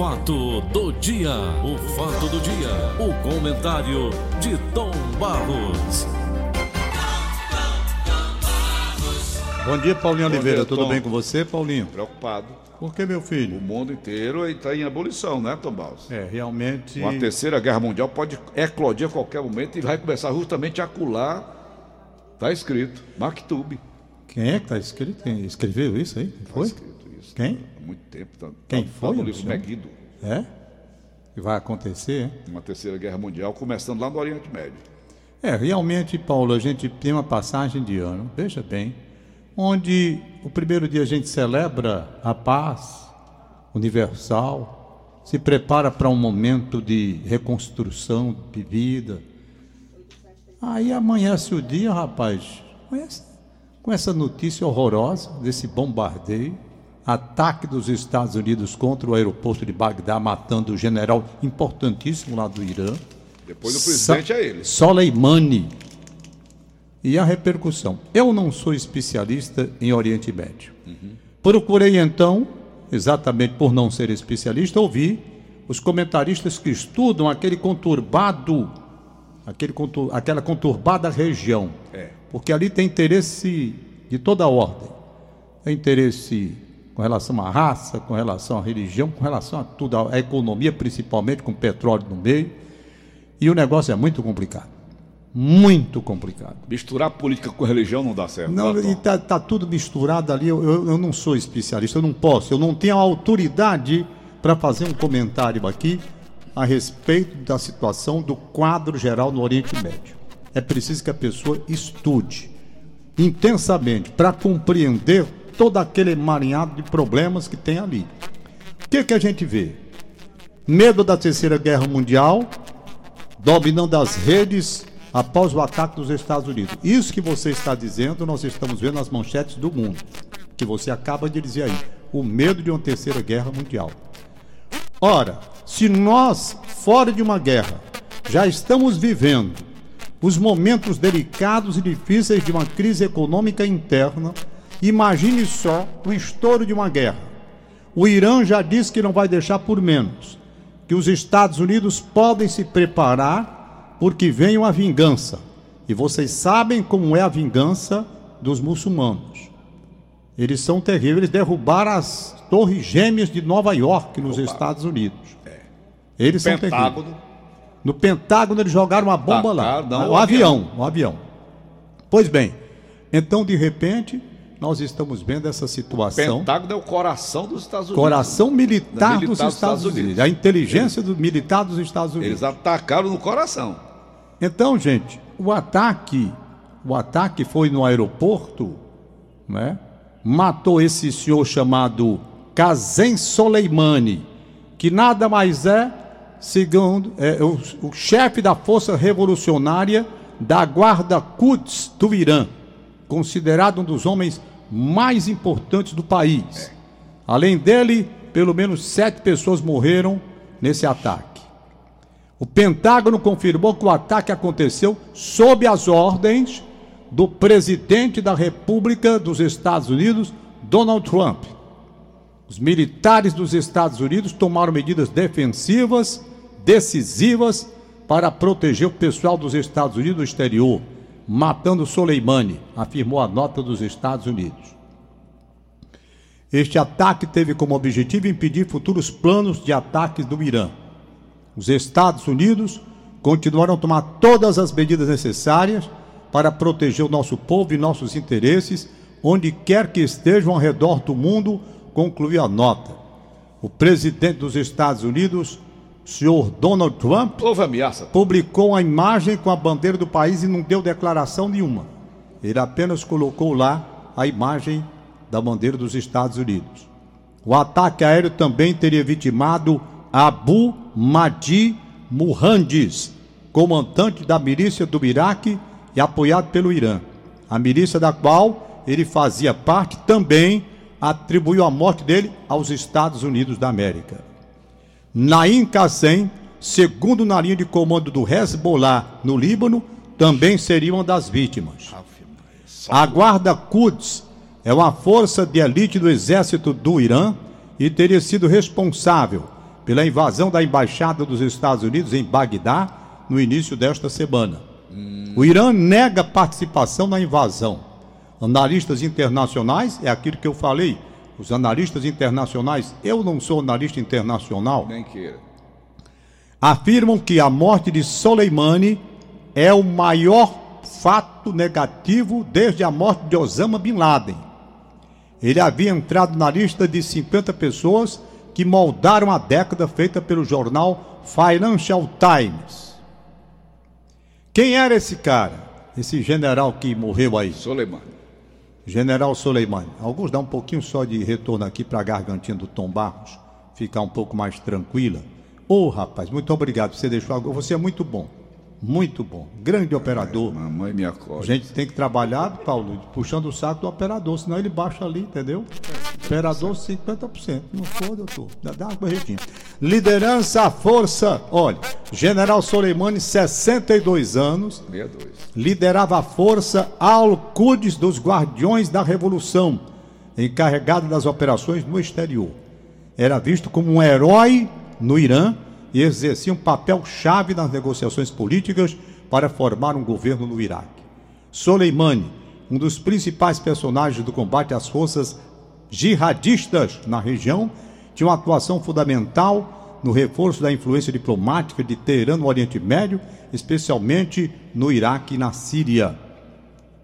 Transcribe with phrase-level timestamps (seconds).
[0.00, 1.28] fato do dia,
[1.62, 4.08] o fato do dia, o comentário
[4.40, 6.06] de Tom Barros.
[9.66, 10.60] Bom dia, Paulinho Bom Oliveira.
[10.60, 11.84] dia, Tudo bem com você, Paulinho?
[11.84, 12.46] Preocupado.
[12.78, 13.60] Por que, meu O filho?
[13.60, 16.10] mundo inteiro está em abolição, né, Tom Baus?
[16.10, 16.98] É, realmente.
[16.98, 21.44] Uma terceira guerra mundial pode eclodir a qualquer momento e vai começar justamente a acular.
[22.32, 23.78] Está escrito, Maktub.
[24.28, 25.22] Quem é que está escrito?
[25.22, 26.28] Quem escreveu isso aí?
[26.28, 26.68] Tá Foi?
[26.68, 27.34] escrito isso.
[27.34, 27.58] Quem?
[27.82, 28.36] Há muito tempo.
[28.38, 29.46] Tá, Quem tá, foi, Tá no livro?
[29.46, 29.88] Megiddo.
[30.22, 30.44] É?
[31.34, 32.30] Que vai acontecer?
[32.48, 34.78] Uma terceira guerra mundial começando lá no Oriente Médio.
[35.42, 38.94] É, realmente, Paulo, a gente tem uma passagem de ano, veja bem,
[39.56, 43.08] onde o primeiro dia a gente celebra a paz
[43.74, 49.22] universal, se prepara para um momento de reconstrução de vida.
[50.60, 52.62] Aí amanhece o dia, rapaz,
[53.82, 56.58] com essa notícia horrorosa desse bombardeio,
[57.06, 62.62] ataque dos Estados Unidos contra o aeroporto de Bagdá, matando o general importantíssimo lá do
[62.62, 62.94] Irã.
[63.46, 64.64] Depois do presidente é ele.
[64.64, 65.68] Soleimani.
[67.02, 67.98] E a repercussão.
[68.12, 70.72] Eu não sou especialista em Oriente Médio.
[71.42, 72.46] Procurei então,
[72.92, 75.18] exatamente por não ser especialista, ouvir
[75.66, 78.70] os comentaristas que estudam aquele conturbado,
[79.46, 81.70] aquele contur- aquela conturbada região.
[81.92, 82.10] É.
[82.30, 83.74] Porque ali tem interesse
[84.10, 84.88] de toda ordem.
[85.64, 86.52] É interesse
[87.00, 91.42] com relação à raça, com relação à religião, com relação a tudo, à economia, principalmente
[91.42, 92.52] com petróleo no meio.
[93.40, 94.68] E o negócio é muito complicado.
[95.32, 96.56] Muito complicado.
[96.68, 98.52] Misturar política com religião não dá certo.
[98.52, 98.80] Não, Tom?
[98.80, 100.48] e tá, tá tudo misturado ali.
[100.48, 104.06] Eu, eu, eu não sou especialista, eu não posso, eu não tenho a autoridade
[104.42, 105.98] para fazer um comentário aqui
[106.54, 110.16] a respeito da situação do quadro geral no Oriente Médio.
[110.52, 112.50] É preciso que a pessoa estude
[113.16, 115.26] intensamente para compreender
[115.60, 118.06] todo aquele emaranhado de problemas que tem ali.
[118.82, 119.72] O que, que a gente vê?
[120.66, 122.48] Medo da Terceira Guerra Mundial,
[123.38, 126.74] dominando as redes após o ataque dos Estados Unidos.
[126.82, 130.02] Isso que você está dizendo, nós estamos vendo nas manchetes do mundo,
[130.56, 131.78] que você acaba de dizer aí,
[132.10, 133.90] o medo de uma terceira guerra mundial.
[134.98, 137.78] Ora, se nós, fora de uma guerra,
[138.30, 139.52] já estamos vivendo
[140.22, 144.32] os momentos delicados e difíceis de uma crise econômica interna,
[144.82, 147.18] imagine só o estouro de uma guerra.
[147.94, 150.38] O Irã já disse que não vai deixar por menos,
[150.86, 155.38] que os Estados Unidos podem se preparar porque vem uma vingança.
[155.88, 158.06] E vocês sabem como é a vingança
[158.40, 159.50] dos muçulmanos.
[160.38, 165.36] Eles são terríveis, eles derrubaram as torres gêmeas de Nova York, nos Estados Unidos.
[166.18, 167.06] Eles são terríveis.
[167.84, 169.82] No Pentágono eles jogaram uma bomba lá.
[169.82, 171.16] Tacaram, não, o o avião, o avião.
[172.08, 172.54] Pois bem,
[173.12, 174.22] então de repente
[174.60, 176.40] nós estamos vendo essa situação.
[176.40, 178.04] Pentágono é o coração dos Estados Unidos.
[178.04, 180.18] Coração militar, Militar dos Estados, Unidos.
[180.18, 182.42] A inteligência do militar dos Estados Unidos.
[182.42, 183.76] Eles atacaram no coração.
[184.38, 186.30] Então, gente, o ataque,
[186.84, 188.74] o ataque foi no aeroporto,
[189.48, 189.78] né?
[190.22, 192.20] Matou esse senhor chamado
[192.54, 194.26] Kazem Soleimani,
[194.76, 195.90] que nada mais é,
[196.38, 200.06] segundo é, o, o chefe da força revolucionária
[200.38, 202.46] da guarda Quds do Irã,
[203.08, 206.70] considerado um dos homens mais importantes do país.
[207.26, 210.20] Além dele, pelo menos sete pessoas morreram
[210.60, 211.40] nesse ataque.
[212.38, 216.62] O Pentágono confirmou que o ataque aconteceu sob as ordens
[217.10, 220.32] do presidente da República dos Estados Unidos,
[220.62, 221.44] Donald Trump.
[222.48, 226.24] Os militares dos Estados Unidos tomaram medidas defensivas,
[226.64, 227.68] decisivas,
[228.08, 230.80] para proteger o pessoal dos Estados Unidos no exterior,
[231.32, 234.74] matando Soleimani, afirmou a nota dos Estados Unidos.
[236.52, 240.70] Este ataque teve como objetivo impedir futuros planos de ataques do Irã.
[241.56, 242.80] Os Estados Unidos
[243.22, 245.88] continuaram a tomar todas as medidas necessárias
[246.32, 248.90] para proteger o nosso povo e nossos interesses,
[249.22, 251.60] onde quer que estejam ao redor do mundo,
[251.94, 252.90] concluiu a nota.
[253.62, 255.60] O presidente dos Estados Unidos,
[256.10, 258.06] senhor Donald Trump, Houve ameaça.
[258.06, 261.86] publicou a imagem com a bandeira do país e não deu declaração nenhuma.
[262.42, 264.84] Ele apenas colocou lá a imagem
[265.30, 266.88] da bandeira dos Estados Unidos.
[267.46, 269.80] O ataque aéreo também teria vitimado
[270.12, 271.76] Abu Mahdi
[272.10, 273.12] Muhandis,
[273.52, 275.58] comandante da milícia do Iraque
[275.94, 277.00] e apoiado pelo Irã.
[277.48, 280.64] A milícia da qual ele fazia parte também
[281.00, 284.29] atribuiu a morte dele aos Estados Unidos da América.
[285.14, 286.30] Naim Qassem,
[286.60, 289.82] segundo na linha de comando do Hezbollah no Líbano,
[290.16, 291.92] também seria uma das vítimas.
[292.88, 294.24] A Guarda Quds
[294.64, 297.34] é uma força de elite do exército do Irã
[297.78, 299.44] e teria sido responsável
[299.84, 304.60] pela invasão da embaixada dos Estados Unidos em Bagdá no início desta semana.
[305.34, 307.80] O Irã nega participação na invasão.
[308.40, 310.98] Analistas internacionais, é aquilo que eu falei,
[311.40, 315.38] os analistas internacionais, eu não sou analista internacional, Nem queira.
[316.60, 319.00] afirmam que a morte de Soleimani
[319.54, 320.54] é o maior
[320.84, 324.36] fato negativo desde a morte de Osama Bin Laden.
[325.42, 328.20] Ele havia entrado na lista de 50 pessoas
[328.52, 332.94] que moldaram a década feita pelo jornal Financial Times.
[334.52, 335.70] Quem era esse cara?
[335.96, 337.54] Esse general que morreu aí?
[337.54, 338.19] Soleimani.
[338.86, 339.88] General Soleimani.
[340.00, 343.38] Alguns dão um pouquinho só de retorno aqui para a gargantinha do Tom Barros,
[343.74, 345.20] ficar um pouco mais tranquila.
[345.68, 346.94] Ô rapaz, muito obrigado.
[346.94, 347.54] Você deixou agora.
[347.54, 348.26] Você é muito bom.
[348.82, 349.46] Muito bom.
[349.62, 350.52] Grande operador.
[350.54, 351.44] Mamãe me A acorda.
[351.46, 355.66] gente tem que trabalhar, Paulo, puxando o saco do operador, senão ele baixa ali, entendeu?
[356.24, 357.60] Operador 50%.
[357.74, 358.48] Não for, doutor.
[358.62, 359.38] Dá, dá uma corretinha.
[359.82, 361.42] Liderança, força.
[361.52, 361.78] Olha,
[362.10, 365.28] General Soleimani, 62 anos, 62.
[365.54, 369.80] Liderava a força Al-Quds dos Guardiões da Revolução,
[370.36, 372.50] encarregado das operações no exterior.
[373.16, 374.68] Era visto como um herói
[375.00, 375.54] no Irã
[375.92, 378.96] e exercia um papel chave nas negociações políticas
[379.28, 381.02] para formar um governo no Iraque.
[381.50, 382.30] Soleimani,
[382.70, 385.38] um dos principais personagens do combate às forças
[385.90, 387.70] jihadistas na região,
[388.14, 393.20] tinha uma atuação fundamental no reforço da influência diplomática de Teherã no Oriente Médio,
[393.52, 396.18] especialmente no Iraque e na Síria.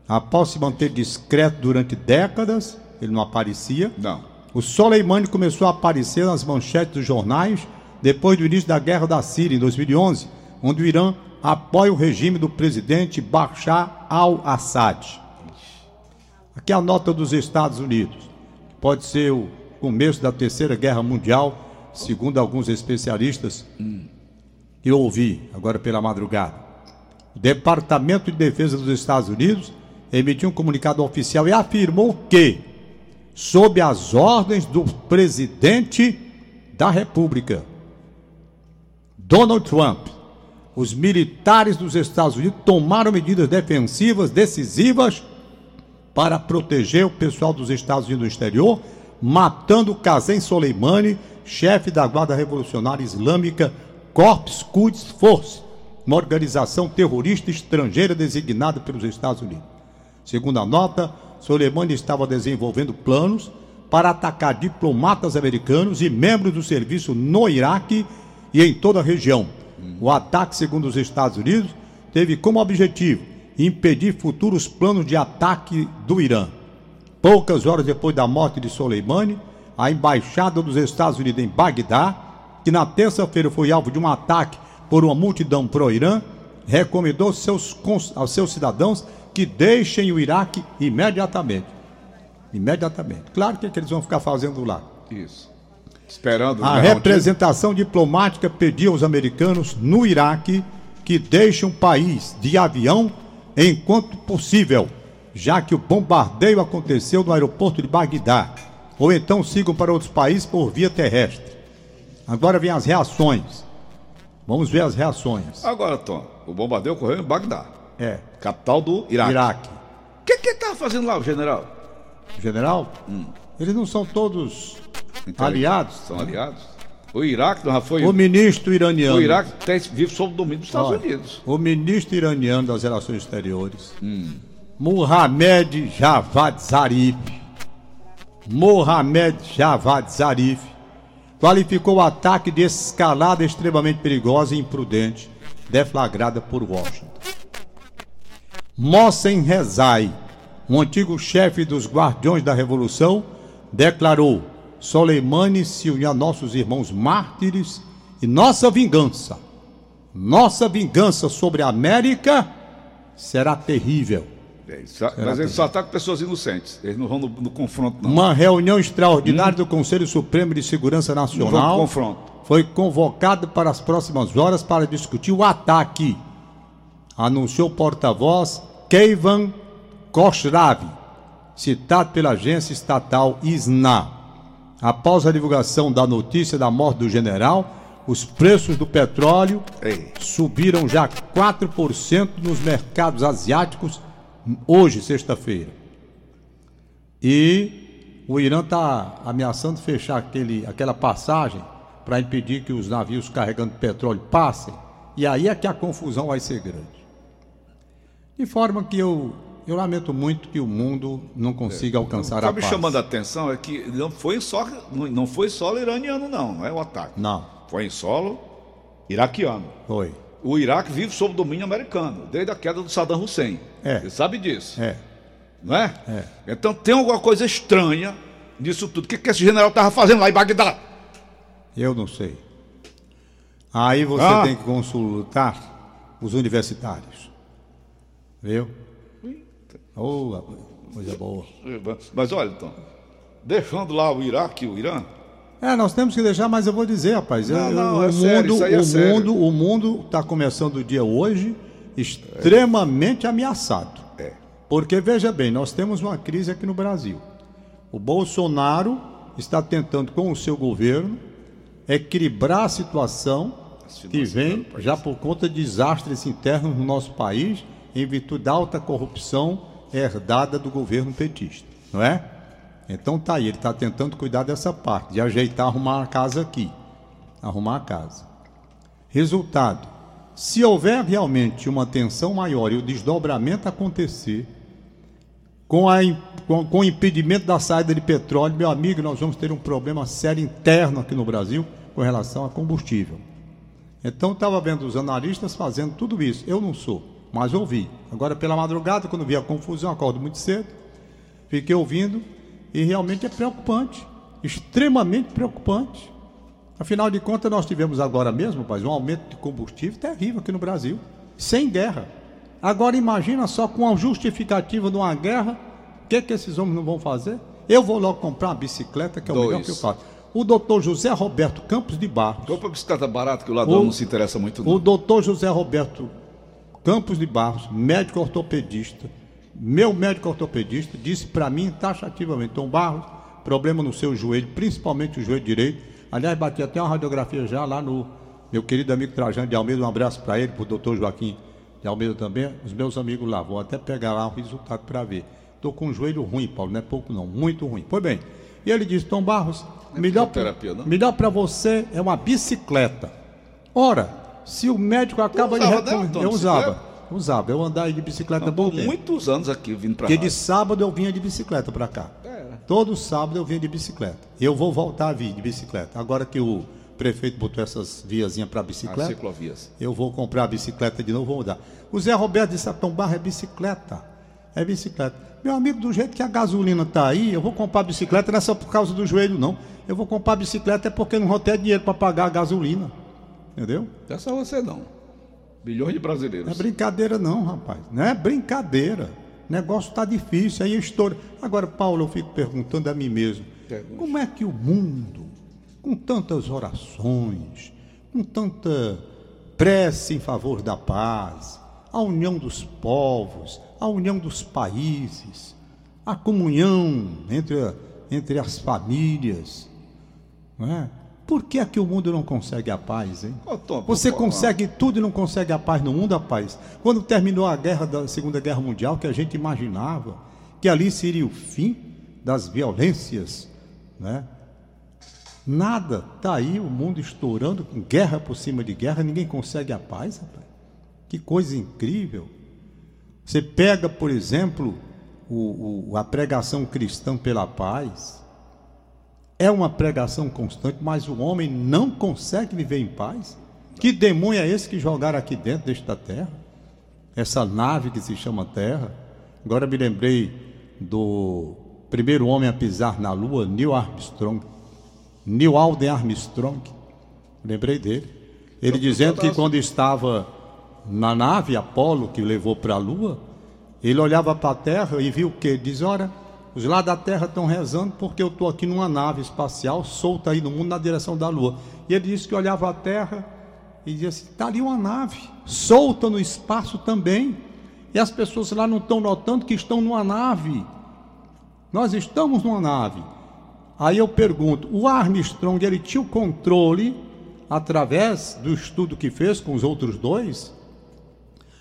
[0.08, 4.22] Após se manter discreto durante décadas, ele não aparecia, Não.
[4.54, 7.66] o Soleimani começou a aparecer nas manchetes dos jornais
[8.00, 10.28] depois do início da guerra da Síria, em 2011,
[10.62, 15.20] onde o Irã apoia o regime do presidente Bashar al-Assad.
[16.54, 18.31] Aqui a nota dos Estados Unidos.
[18.81, 19.49] Pode ser o
[19.81, 21.65] começo da Terceira Guerra Mundial,
[21.96, 23.64] segundo alguns especialistas
[24.82, 26.54] que eu ouvi agora pela madrugada.
[27.34, 29.72] O Departamento de Defesa dos Estados Unidos
[30.12, 32.60] emitiu um comunicado oficial e afirmou que,
[33.34, 36.19] sob as ordens do presidente
[36.75, 37.64] da República,
[39.19, 40.06] Donald Trump,
[40.75, 45.22] os militares dos Estados Unidos tomaram medidas defensivas decisivas
[46.14, 48.81] para proteger o pessoal dos Estados Unidos no exterior,
[49.20, 53.72] matando Qasem Soleimani, chefe da Guarda Revolucionária Islâmica
[54.12, 55.62] Corps Quds Force,
[56.06, 59.64] uma organização terrorista estrangeira designada pelos Estados Unidos.
[60.25, 63.50] Segundo a nota, Soleimani estava desenvolvendo planos
[63.90, 68.04] para atacar diplomatas americanos e membros do serviço no Iraque
[68.52, 69.46] e em toda a região.
[70.00, 71.70] O ataque, segundo os Estados Unidos,
[72.12, 73.22] teve como objetivo
[73.58, 76.49] impedir futuros planos de ataque do Irã.
[77.22, 79.38] Poucas horas depois da morte de Soleimani,
[79.76, 82.14] a embaixada dos Estados Unidos em Bagdá,
[82.64, 84.58] que na terça-feira foi alvo de um ataque
[84.88, 86.23] por uma multidão pró-Irã,
[86.67, 87.76] recomendou seus,
[88.14, 91.67] aos seus cidadãos que deixem o Iraque imediatamente.
[92.52, 93.25] Imediatamente.
[93.34, 94.82] Claro que, é que eles vão ficar fazendo lá.
[95.11, 95.50] Isso.
[96.08, 96.64] Esperando.
[96.64, 100.64] A né, representação diplomática pediu aos americanos no Iraque
[101.05, 103.12] que deixem o país de avião
[103.56, 104.88] enquanto possível,
[105.34, 108.55] já que o bombardeio aconteceu no aeroporto de Bagdá,
[108.98, 111.54] ou então sigam para outros países por via terrestre.
[112.26, 113.64] Agora vem as reações.
[114.46, 115.64] Vamos ver as reações.
[115.64, 117.66] Agora, Tom, o bombardeio ocorreu em Bagdá,
[117.99, 119.30] É, capital do Iraque.
[119.30, 119.68] Iraque.
[120.23, 121.64] O que que estava fazendo lá, o general?
[122.40, 122.92] General,
[123.59, 124.76] eles não são todos
[125.38, 125.97] aliados.
[126.06, 126.62] São aliados?
[127.14, 128.04] O Iraque não já foi.
[128.04, 129.16] O ministro iraniano.
[129.16, 131.40] O Iraque tem- vive sob o domínio dos Estados Olha, Unidos.
[131.47, 133.92] O ministro iraniano das Relações Exteriores,
[134.78, 137.16] Mohamed Javad Zarif,
[138.48, 140.60] Mohamed Javad Zarif,
[141.40, 145.30] qualificou o ataque de escalada extremamente perigosa e imprudente,
[145.68, 147.06] deflagrada por Washington.
[148.76, 150.12] Mohsen Rezai,
[150.68, 153.24] um antigo chefe dos Guardiões da Revolução,
[153.72, 154.42] declarou:
[154.78, 157.82] Soleimani se uniu a nossos irmãos mártires
[158.22, 159.38] e nossa vingança,
[160.14, 162.46] nossa vingança sobre a América
[163.16, 164.36] será terrível.
[164.68, 166.80] É, isso- mas eles só atacam pessoas inocentes.
[166.82, 168.11] Eles não vão no, no confronto, não.
[168.11, 172.20] Uma reunião extraordinária do Conselho Supremo de Segurança Nacional confronto.
[172.44, 176.16] foi convocado para as próximas horas para discutir o ataque.
[177.16, 179.52] Anunciou o porta-voz Keivan
[180.12, 180.87] Koshravi,
[181.54, 184.08] citado pela agência estatal ISNA.
[184.82, 187.73] Após a divulgação da notícia da morte do general,
[188.06, 190.12] os preços do petróleo Ei.
[190.20, 194.00] subiram já 4% nos mercados asiáticos
[194.66, 195.70] hoje, sexta-feira.
[197.22, 201.62] E o Irã está ameaçando fechar aquele, aquela passagem
[202.04, 204.74] para impedir que os navios carregando petróleo passem.
[205.16, 207.06] E aí é que a confusão vai ser grande.
[208.38, 209.34] De forma que eu,
[209.66, 212.70] eu lamento muito que o mundo não consiga alcançar O que a está me paz.
[212.70, 216.70] chamando a atenção é que não foi só, não foi solo iraniano, não, não é
[216.72, 217.18] o ataque.
[217.18, 218.38] Não, Foi em solo
[219.08, 219.64] iraquiano.
[219.86, 220.12] foi.
[220.48, 223.58] O Iraque vive sob domínio americano, desde a queda do Saddam Hussein.
[223.82, 223.98] É.
[224.00, 224.96] Você sabe disso, É,
[225.60, 225.92] não é?
[226.06, 226.24] É.
[226.52, 228.14] Então tem alguma coisa estranha
[228.60, 229.04] nisso tudo.
[229.06, 230.78] O que, que esse general estava fazendo lá em Bagdá?
[231.76, 232.38] eu não sei.
[233.74, 234.42] Aí você Ah.
[234.44, 237.28] tem que consultar os universitários.
[238.40, 238.70] Viu?
[239.96, 240.40] Oh,
[240.94, 241.44] coisa boa.
[242.14, 242.72] Mas olha, então,
[243.42, 245.04] deixando lá o Iraque e o Irã,
[245.60, 248.12] É, nós temos que deixar, mas eu vou dizer, rapaz, Não, eu- não, o é
[248.12, 249.14] mundo, é o sério.
[249.14, 251.56] mundo, o mundo está começando o dia hoje
[251.96, 254.00] extremamente ameaçado.
[254.18, 254.32] É.
[254.68, 257.20] Porque veja bem, nós temos uma crise aqui no Brasil.
[257.90, 259.00] O Bolsonaro
[259.38, 261.18] está tentando com o seu governo
[261.88, 263.54] equilibrar a situação
[264.10, 268.80] que vem já por conta de desastres internos no nosso país em virtude da alta
[268.80, 269.62] corrupção
[269.94, 272.22] herdada do governo petista, não é?
[272.88, 276.71] Então tá aí, ele está tentando cuidar dessa parte, de ajeitar, arrumar a casa aqui,
[277.43, 278.25] arrumar a casa.
[279.09, 279.88] Resultado:
[280.35, 284.47] se houver realmente uma tensão maior e o desdobramento acontecer,
[285.66, 285.99] com, a,
[286.47, 290.07] com, com o impedimento da saída de petróleo, meu amigo, nós vamos ter um problema
[290.07, 293.19] sério interno aqui no Brasil com relação a combustível.
[294.05, 296.45] Então estava vendo os analistas fazendo tudo isso.
[296.47, 297.02] Eu não sou,
[297.33, 297.90] mas ouvi.
[298.12, 300.66] Agora pela madrugada, quando vi a confusão, acordo muito cedo,
[301.49, 302.23] fiquei ouvindo
[302.76, 304.06] e realmente é preocupante,
[304.42, 306.12] extremamente preocupante.
[306.78, 310.59] Afinal de contas, nós tivemos agora mesmo, rapaz, um aumento de combustível terrível aqui no
[310.59, 310.99] Brasil,
[311.38, 312.06] sem guerra.
[312.61, 315.59] Agora imagina só com a justificativa de uma guerra,
[316.04, 317.38] o que, que esses homens não vão fazer?
[317.66, 319.49] Eu vou logo comprar uma bicicleta, que é o Dois.
[319.49, 320.00] melhor que eu faço.
[320.35, 323.92] O doutor José Roberto Campos de Barros, compra bicicleta barata que o ladrão O- não
[323.92, 324.61] se interessa muito.
[324.61, 324.78] o Não.
[324.78, 326.11] doutor José Roberto
[326.85, 329.09] Campos de Barros, médico ortopedista,
[329.58, 333.04] meu médico ortopedista, disse para mim taxativamente, Tom Barros,
[333.44, 335.82] problema no seu joelho, principalmente o joelho direito.
[336.10, 338.06] Aliás, bati até uma radiografia já lá no
[338.52, 341.36] meu querido amigo Trajano de Almeida, um abraço para ele, para o doutor Joaquim
[341.80, 345.25] de Almeida também, os meus amigos lá, vou até pegar lá o resultado para ver.
[345.56, 347.84] Estou com um joelho ruim, Paulo, não é pouco não, muito ruim.
[347.88, 348.20] Pois bem,
[348.64, 350.86] e ele disse, Tom Barros, melhor, fisioterapia, não?
[350.86, 353.12] melhor para você é uma bicicleta.
[353.75, 354.10] Ora,
[354.44, 356.22] se o médico acaba de recomendar.
[356.22, 356.80] Eu usava?
[357.10, 357.50] Usava.
[357.50, 358.84] Eu andava de bicicleta Por bom tempo.
[358.86, 360.25] muitos anos aqui vindo para Porque cá.
[360.25, 362.10] de sábado eu vinha de bicicleta para cá.
[362.66, 364.18] Todo sábado eu vinha de bicicleta.
[364.40, 365.98] Eu vou voltar a vir de bicicleta.
[365.98, 366.64] Agora que o
[366.98, 369.70] prefeito botou essas viazinhas para As bicicleta, ciclovias.
[369.80, 371.58] eu vou comprar a bicicleta de novo, vou mudar.
[371.92, 374.02] O Zé Roberto disse: Tom Barra é bicicleta.
[374.54, 375.14] É bicicleta.
[375.44, 378.40] Meu amigo, do jeito que a gasolina está aí, eu vou comprar bicicleta não é
[378.40, 379.56] só por causa do joelho, não.
[379.86, 382.90] Eu vou comprar bicicleta é porque não vou ter dinheiro para pagar a gasolina.
[383.56, 383.86] Entendeu?
[384.08, 384.80] Não é só você não.
[385.66, 386.46] Bilhões de brasileiros.
[386.46, 387.80] Não é brincadeira, não, rapaz.
[387.90, 389.11] Não é brincadeira.
[389.50, 391.16] O negócio está difícil, aí estoura.
[391.42, 393.96] Agora, Paulo, eu fico perguntando a mim mesmo: Pergunte.
[393.96, 395.26] como é que o mundo,
[395.82, 397.73] com tantas orações,
[398.12, 398.96] com tanta
[399.56, 401.61] prece em favor da paz,
[401.92, 405.56] a união dos povos, a união dos países,
[406.04, 407.56] a comunhão entre,
[408.08, 409.68] entre as famílias,
[410.56, 410.88] não é?
[411.26, 413.35] Por que é que o mundo não consegue a paz, hein?
[413.88, 416.56] Você consegue tudo e não consegue a paz no mundo, rapaz?
[416.83, 420.16] Quando terminou a guerra da Segunda Guerra Mundial, que a gente imaginava
[420.61, 421.76] que ali seria o fim
[422.25, 423.49] das violências,
[423.99, 424.25] né?
[425.47, 429.78] Nada, tá aí o mundo estourando com guerra por cima de guerra, ninguém consegue a
[429.78, 430.45] paz, rapaz.
[431.09, 432.28] Que coisa incrível.
[433.25, 434.75] Você pega, por exemplo,
[435.30, 438.21] o- o- a pregação cristã pela paz,
[439.38, 443.37] é uma pregação constante, mas o homem não consegue viver em paz.
[443.78, 446.31] Que demônio é esse que jogaram aqui dentro desta terra?
[447.14, 448.90] Essa nave que se chama Terra.
[449.45, 450.33] Agora me lembrei
[450.81, 451.55] do
[451.90, 454.43] primeiro homem a pisar na Lua, Neil Armstrong.
[455.25, 456.61] Neil Alden Armstrong.
[457.45, 458.11] Lembrei dele.
[458.61, 460.26] Ele dizendo que quando estava
[460.87, 463.19] na nave Apolo que levou para a Lua,
[463.83, 465.57] ele olhava para a Terra e viu o quê?
[465.57, 466.11] Diz: Ora,
[466.56, 470.40] os lá da Terra estão rezando porque eu estou aqui numa nave espacial solta aí
[470.40, 471.58] no mundo na direção da Lua.
[471.86, 473.26] E ele disse que olhava a Terra
[473.84, 477.36] e dizia assim: está ali uma nave solta no espaço também.
[477.92, 480.64] E as pessoas lá não estão notando que estão numa nave.
[481.70, 483.04] Nós estamos numa nave.
[483.78, 486.96] Aí eu pergunto: o Armstrong ele tinha o controle
[487.50, 490.54] através do estudo que fez com os outros dois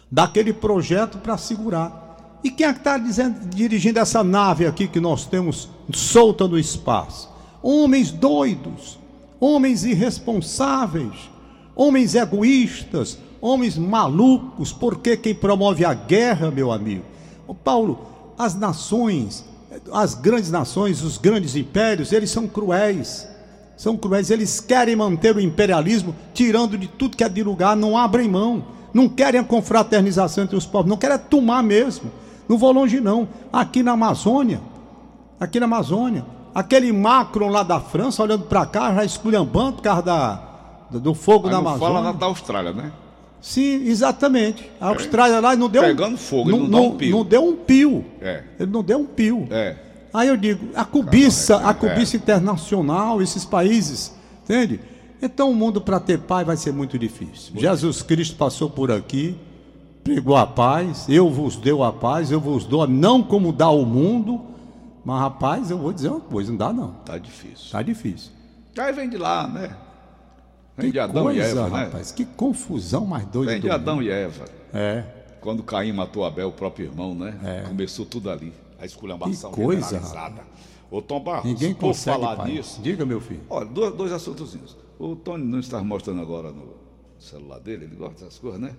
[0.09, 2.04] daquele projeto para segurar.
[2.45, 7.27] E quem é que está dirigindo essa nave aqui que nós temos solta no espaço?
[7.59, 8.99] Homens doidos,
[9.39, 11.27] homens irresponsáveis,
[11.75, 17.03] homens egoístas, homens malucos, porque quem promove a guerra, meu amigo?
[17.47, 18.05] Ô Paulo,
[18.37, 19.43] as nações,
[19.91, 23.27] as grandes nações, os grandes impérios, eles são cruéis.
[23.75, 27.97] São cruéis, eles querem manter o imperialismo, tirando de tudo que é de lugar, não
[27.97, 32.11] abrem mão, não querem a confraternização entre os povos, não querem tomar mesmo.
[32.47, 33.27] Não vou longe, não.
[33.51, 34.61] Aqui na Amazônia,
[35.39, 40.01] aqui na Amazônia, aquele Macron lá da França, olhando para cá, já esculhambando por causa
[40.01, 40.41] da,
[40.91, 42.01] do fogo Aí da não Amazônia.
[42.01, 42.91] fala da Austrália, né?
[43.41, 44.71] Sim, exatamente.
[44.81, 47.17] A Austrália lá não deu Pegando fogo, não dá um pio.
[47.17, 48.05] Não deu um pio.
[48.19, 48.43] É.
[48.59, 49.47] Ele não deu um pio.
[49.51, 49.75] É.
[50.11, 54.79] Aí eu digo, a cobiça, a cobiça internacional, esses países, entende?
[55.21, 57.53] Então o mundo para ter paz vai ser muito difícil.
[57.55, 59.35] Jesus Cristo passou por aqui,
[60.05, 63.83] pregou a paz, eu vos deu a paz, eu vos dou, não como dá o
[63.83, 64.39] mundo,
[65.03, 66.91] mas rapaz, eu vou dizer uma coisa, não dá não.
[67.03, 67.71] Tá difícil.
[67.71, 68.31] Tá difícil.
[68.77, 69.75] Aí vem de lá, né?
[70.77, 71.83] Vem Que de Adão coisa, e Eva, né?
[71.85, 74.05] rapaz, que confusão mais doida Vem de Adão mundo.
[74.05, 74.45] e Eva.
[74.71, 75.03] É.
[75.41, 77.63] Quando Caim matou Abel, o próprio irmão, né?
[77.67, 78.53] Começou tudo ali.
[78.79, 79.99] A esculhambação Que coisa.
[80.91, 82.51] Ô Tom Barros, Ninguém por consegue, falar pai.
[82.51, 83.41] nisso, Diga, meu filho.
[83.49, 84.77] Olha, dois, dois assuntozinhos.
[84.99, 86.75] O Tony não está mostrando agora no
[87.17, 88.75] celular dele, ele gosta dessas coisas, né?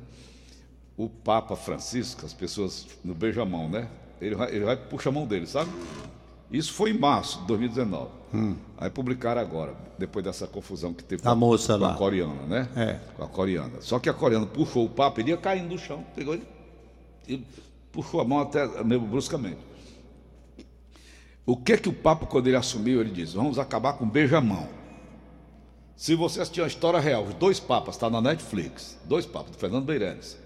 [0.97, 3.89] O Papa Francisco, as pessoas no beijamão, né?
[4.21, 5.71] Ele vai, ele vai puxa a mão dele, sabe?
[6.51, 8.11] Isso foi em março de 2019.
[8.79, 11.31] Aí publicaram agora, depois dessa confusão que teve Hum.
[11.31, 11.93] A com moça com lá.
[11.93, 12.69] a coreana, né?
[12.77, 13.01] É.
[13.17, 13.81] Com a coreana.
[13.81, 16.47] Só que a coreana puxou o Papa, ele ia caindo do chão, pegou ele
[17.29, 17.43] e
[17.93, 19.59] puxou a mão até mesmo bruscamente.
[21.45, 24.69] O que que o Papa, quando ele assumiu, ele disse: vamos acabar com beijamão.
[25.97, 29.57] Se você assistir a história real, os dois papas, está na Netflix, dois papas, do
[29.57, 30.37] Fernando Beirenes.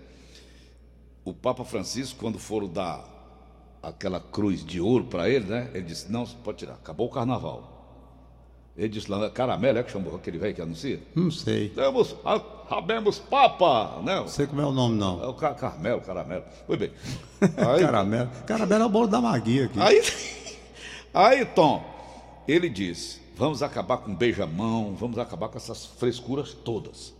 [1.24, 3.04] O Papa Francisco, quando foram dar
[3.82, 5.70] aquela cruz de ouro para ele, né?
[5.74, 7.76] Ele disse: não, pode tirar, acabou o carnaval.
[8.76, 11.02] Ele disse lá, caramelo, é que chamou aquele velho que anuncia?
[11.14, 11.68] Não sei.
[11.70, 12.16] Temos,
[12.68, 14.16] rabemos Papa, né?
[14.16, 15.22] Não sei como é o nome, não.
[15.22, 16.44] É o Ca- Carmelo, caramelo.
[16.66, 16.92] Foi bem.
[17.58, 18.30] Aí, Caramelo.
[18.46, 19.78] Caramelo é o bolo da maguia aqui.
[19.80, 20.00] Aí,
[21.12, 21.84] aí, Tom,
[22.48, 27.12] ele disse: vamos acabar com beijamão, vamos acabar com essas frescuras todas.